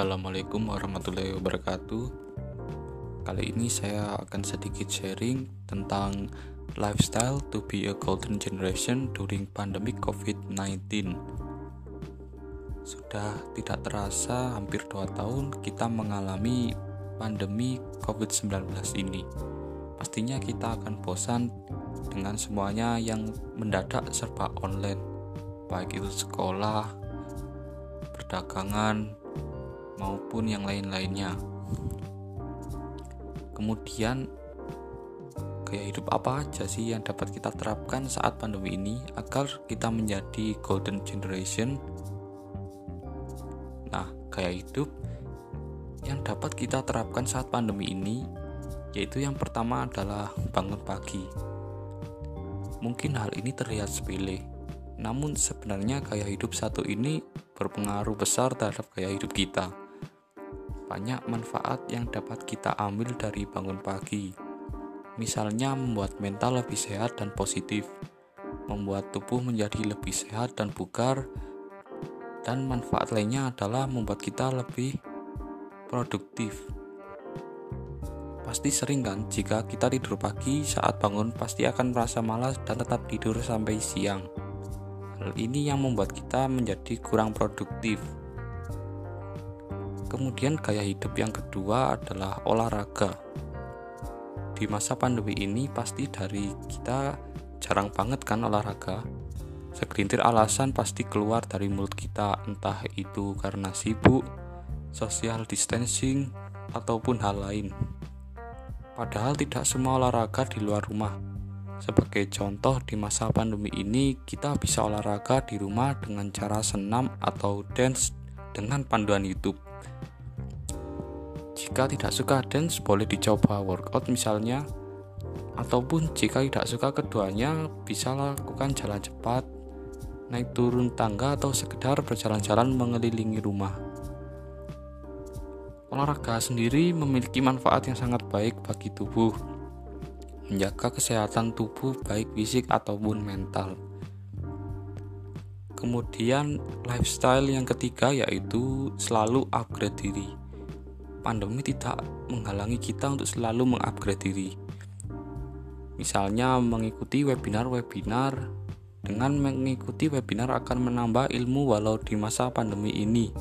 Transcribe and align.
Assalamualaikum 0.00 0.72
warahmatullahi 0.72 1.36
wabarakatuh. 1.36 2.04
Kali 3.20 3.52
ini 3.52 3.68
saya 3.68 4.16
akan 4.16 4.40
sedikit 4.40 4.88
sharing 4.88 5.44
tentang 5.68 6.32
lifestyle 6.80 7.36
to 7.52 7.60
be 7.68 7.84
a 7.84 7.92
golden 7.92 8.40
generation 8.40 9.12
during 9.12 9.44
pandemic 9.52 10.00
COVID-19. 10.00 11.12
Sudah 12.80 13.44
tidak 13.52 13.84
terasa 13.84 14.56
hampir 14.56 14.88
2 14.88 15.04
tahun 15.20 15.60
kita 15.60 15.84
mengalami 15.92 16.72
pandemi 17.20 17.76
COVID-19 18.00 18.72
ini. 18.96 19.20
Pastinya 20.00 20.40
kita 20.40 20.80
akan 20.80 20.96
bosan 21.04 21.52
dengan 22.08 22.40
semuanya 22.40 22.96
yang 22.96 23.28
mendadak 23.52 24.08
serba 24.16 24.48
online, 24.64 24.96
baik 25.68 25.92
itu 25.92 26.08
sekolah, 26.08 26.88
perdagangan, 28.16 29.19
maupun 30.00 30.48
yang 30.48 30.64
lain-lainnya. 30.64 31.36
Kemudian, 33.52 34.24
gaya 35.68 35.84
hidup 35.92 36.08
apa 36.08 36.40
aja 36.40 36.64
sih 36.64 36.96
yang 36.96 37.04
dapat 37.04 37.28
kita 37.36 37.52
terapkan 37.52 38.08
saat 38.08 38.40
pandemi 38.40 38.80
ini 38.80 38.96
agar 39.20 39.44
kita 39.68 39.92
menjadi 39.92 40.56
golden 40.64 41.04
generation? 41.04 41.76
Nah, 43.92 44.08
gaya 44.32 44.48
hidup 44.48 44.88
yang 46.08 46.24
dapat 46.24 46.56
kita 46.56 46.80
terapkan 46.80 47.28
saat 47.28 47.52
pandemi 47.52 47.92
ini 47.92 48.24
yaitu 48.96 49.22
yang 49.22 49.36
pertama 49.36 49.86
adalah 49.86 50.32
bangun 50.50 50.80
pagi. 50.82 51.22
Mungkin 52.80 53.14
hal 53.14 53.30
ini 53.36 53.52
terlihat 53.54 53.92
sepele, 53.92 54.42
namun 54.98 55.36
sebenarnya 55.36 56.00
gaya 56.02 56.26
hidup 56.26 56.56
satu 56.56 56.82
ini 56.82 57.20
berpengaruh 57.54 58.16
besar 58.16 58.56
terhadap 58.56 58.88
gaya 58.96 59.12
hidup 59.12 59.30
kita 59.36 59.89
banyak 60.90 61.22
manfaat 61.30 61.86
yang 61.86 62.10
dapat 62.10 62.42
kita 62.42 62.74
ambil 62.74 63.14
dari 63.14 63.46
bangun 63.46 63.78
pagi. 63.78 64.34
Misalnya 65.22 65.78
membuat 65.78 66.18
mental 66.18 66.58
lebih 66.58 66.74
sehat 66.74 67.14
dan 67.14 67.30
positif, 67.30 67.86
membuat 68.66 69.14
tubuh 69.14 69.38
menjadi 69.38 69.86
lebih 69.86 70.10
sehat 70.10 70.58
dan 70.58 70.74
bugar, 70.74 71.30
dan 72.42 72.66
manfaat 72.66 73.14
lainnya 73.14 73.54
adalah 73.54 73.86
membuat 73.86 74.18
kita 74.18 74.50
lebih 74.50 74.98
produktif. 75.86 76.66
Pasti 78.42 78.74
sering 78.74 79.06
kan 79.06 79.30
jika 79.30 79.62
kita 79.62 79.86
tidur 79.86 80.18
pagi 80.18 80.66
saat 80.66 80.98
bangun 80.98 81.30
pasti 81.30 81.70
akan 81.70 81.94
merasa 81.94 82.18
malas 82.18 82.58
dan 82.66 82.82
tetap 82.82 83.06
tidur 83.06 83.38
sampai 83.38 83.78
siang. 83.78 84.26
Hal 85.22 85.38
ini 85.38 85.70
yang 85.70 85.86
membuat 85.86 86.10
kita 86.10 86.50
menjadi 86.50 86.98
kurang 86.98 87.30
produktif. 87.30 88.02
Kemudian 90.10 90.58
gaya 90.58 90.82
hidup 90.82 91.14
yang 91.14 91.30
kedua 91.30 91.94
adalah 91.94 92.42
olahraga. 92.42 93.14
Di 94.58 94.66
masa 94.66 94.98
pandemi 94.98 95.38
ini 95.38 95.70
pasti 95.70 96.10
dari 96.10 96.50
kita 96.66 97.14
jarang 97.62 97.94
banget 97.94 98.26
kan 98.26 98.42
olahraga. 98.42 99.06
Segelintir 99.70 100.18
alasan 100.18 100.74
pasti 100.74 101.06
keluar 101.06 101.46
dari 101.46 101.70
mulut 101.70 101.94
kita, 101.94 102.42
entah 102.50 102.82
itu 102.98 103.38
karena 103.38 103.70
sibuk, 103.70 104.26
social 104.90 105.46
distancing, 105.46 106.34
ataupun 106.74 107.22
hal 107.22 107.38
lain. 107.38 107.70
Padahal 108.98 109.38
tidak 109.38 109.62
semua 109.62 109.96
olahraga 110.02 110.42
di 110.50 110.58
luar 110.58 110.82
rumah. 110.90 111.14
Sebagai 111.80 112.28
contoh 112.28 112.82
di 112.84 112.98
masa 112.98 113.32
pandemi 113.32 113.72
ini 113.72 114.18
kita 114.26 114.58
bisa 114.58 114.84
olahraga 114.84 115.40
di 115.46 115.56
rumah 115.56 115.96
dengan 115.96 116.28
cara 116.28 116.60
senam 116.60 117.08
atau 117.22 117.64
dance 117.72 118.12
dengan 118.52 118.84
panduan 118.84 119.24
YouTube. 119.24 119.69
Jika 121.80 121.96
tidak 121.96 122.12
suka 122.12 122.36
dance, 122.44 122.76
boleh 122.76 123.08
dicoba 123.08 123.56
workout 123.64 124.12
misalnya. 124.12 124.68
Ataupun 125.56 126.12
jika 126.12 126.44
tidak 126.44 126.68
suka 126.68 126.92
keduanya, 126.92 127.72
bisa 127.88 128.12
lakukan 128.12 128.76
jalan 128.76 129.00
cepat, 129.00 129.48
naik 130.28 130.52
turun 130.52 130.92
tangga 130.92 131.40
atau 131.40 131.56
sekedar 131.56 132.04
berjalan-jalan 132.04 132.76
mengelilingi 132.76 133.40
rumah. 133.40 133.80
Olahraga 135.88 136.36
sendiri 136.36 136.92
memiliki 136.92 137.40
manfaat 137.40 137.88
yang 137.88 137.96
sangat 137.96 138.28
baik 138.28 138.60
bagi 138.60 138.92
tubuh, 138.92 139.32
menjaga 140.52 140.92
kesehatan 140.92 141.56
tubuh 141.56 141.96
baik 142.04 142.28
fisik 142.36 142.68
ataupun 142.68 143.24
mental. 143.24 143.72
Kemudian 145.80 146.60
lifestyle 146.84 147.48
yang 147.48 147.64
ketiga 147.64 148.12
yaitu 148.12 148.92
selalu 149.00 149.48
upgrade 149.48 149.96
diri 149.96 150.39
pandemi 151.20 151.60
tidak 151.60 152.00
menghalangi 152.32 152.80
kita 152.80 153.12
untuk 153.12 153.28
selalu 153.28 153.76
mengupgrade 153.76 154.20
diri. 154.20 154.56
Misalnya 156.00 156.56
mengikuti 156.58 157.28
webinar-webinar 157.28 158.32
dengan 159.00 159.32
mengikuti 159.36 160.08
webinar 160.12 160.52
akan 160.52 160.88
menambah 160.92 161.32
ilmu 161.32 161.72
walau 161.72 161.96
di 162.00 162.16
masa 162.16 162.52
pandemi 162.52 162.92
ini. 162.92 163.32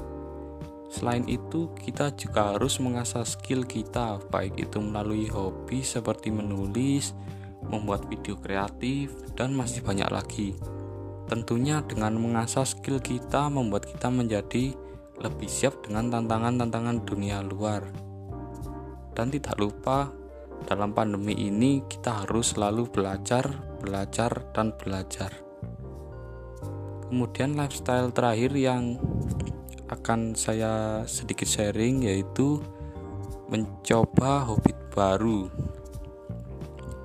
Selain 0.90 1.22
itu, 1.30 1.70
kita 1.78 2.12
juga 2.18 2.56
harus 2.56 2.82
mengasah 2.82 3.22
skill 3.22 3.62
kita, 3.62 4.18
baik 4.34 4.58
itu 4.58 4.82
melalui 4.82 5.30
hobi 5.30 5.86
seperti 5.86 6.34
menulis, 6.34 7.14
membuat 7.70 8.10
video 8.10 8.34
kreatif, 8.42 9.14
dan 9.38 9.54
masih 9.54 9.86
banyak 9.86 10.10
lagi. 10.10 10.50
Tentunya 11.30 11.86
dengan 11.86 12.18
mengasah 12.18 12.66
skill 12.66 12.98
kita 12.98 13.54
membuat 13.54 13.86
kita 13.86 14.10
menjadi 14.10 14.74
lebih 15.20 15.52
siap 15.52 15.84
dengan 15.84 16.08
tantangan-tantangan 16.08 17.04
dunia 17.04 17.44
luar. 17.44 17.84
Dan 19.12 19.28
tidak 19.28 19.60
lupa, 19.60 20.08
dalam 20.64 20.96
pandemi 20.96 21.36
ini 21.36 21.84
kita 21.84 22.24
harus 22.24 22.56
selalu 22.56 22.88
belajar, 22.88 23.44
belajar, 23.84 24.32
dan 24.56 24.72
belajar. 24.80 25.32
Kemudian 27.10 27.58
lifestyle 27.58 28.14
terakhir 28.16 28.54
yang 28.56 28.96
akan 29.90 30.38
saya 30.38 31.04
sedikit 31.10 31.50
sharing 31.50 32.06
yaitu 32.06 32.62
mencoba 33.50 34.46
hobi 34.46 34.72
baru. 34.94 35.50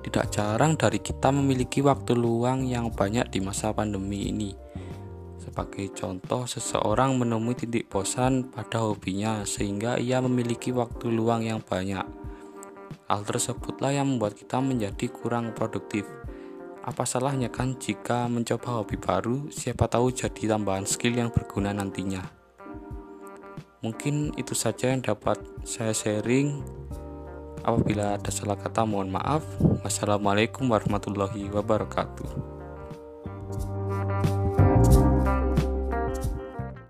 Tidak 0.05 0.25
jarang 0.29 0.77
dari 0.77 1.01
kita 1.01 1.33
memiliki 1.33 1.81
waktu 1.81 2.13
luang 2.13 2.69
yang 2.69 2.93
banyak 2.93 3.27
di 3.33 3.41
masa 3.41 3.73
pandemi 3.73 4.29
ini 4.29 4.64
sebagai 5.45 5.93
contoh, 5.93 6.49
seseorang 6.49 7.21
menemui 7.21 7.53
titik 7.53 7.85
bosan 7.85 8.49
pada 8.49 8.81
hobinya 8.81 9.45
sehingga 9.45 10.01
ia 10.01 10.17
memiliki 10.25 10.73
waktu 10.73 11.13
luang 11.13 11.45
yang 11.45 11.61
banyak. 11.61 12.03
Hal 13.05 13.21
tersebutlah 13.21 13.93
yang 13.93 14.09
membuat 14.09 14.33
kita 14.33 14.57
menjadi 14.57 15.05
kurang 15.13 15.53
produktif. 15.53 16.09
Apa 16.81 17.05
salahnya 17.05 17.53
kan 17.53 17.77
jika 17.77 18.25
mencoba 18.25 18.81
hobi 18.81 18.97
baru, 18.97 19.49
siapa 19.53 19.85
tahu 19.85 20.09
jadi 20.09 20.57
tambahan 20.57 20.89
skill 20.89 21.13
yang 21.13 21.29
berguna 21.29 21.69
nantinya. 21.69 22.25
Mungkin 23.85 24.33
itu 24.41 24.57
saja 24.57 24.89
yang 24.89 25.05
dapat 25.05 25.37
saya 25.61 25.93
sharing. 25.93 26.65
Apabila 27.61 28.17
ada 28.17 28.33
salah 28.33 28.57
kata 28.57 28.85
mohon 28.85 29.13
maaf. 29.13 29.45
Wassalamualaikum 29.85 30.65
warahmatullahi 30.65 31.49
wabarakatuh. 31.53 32.54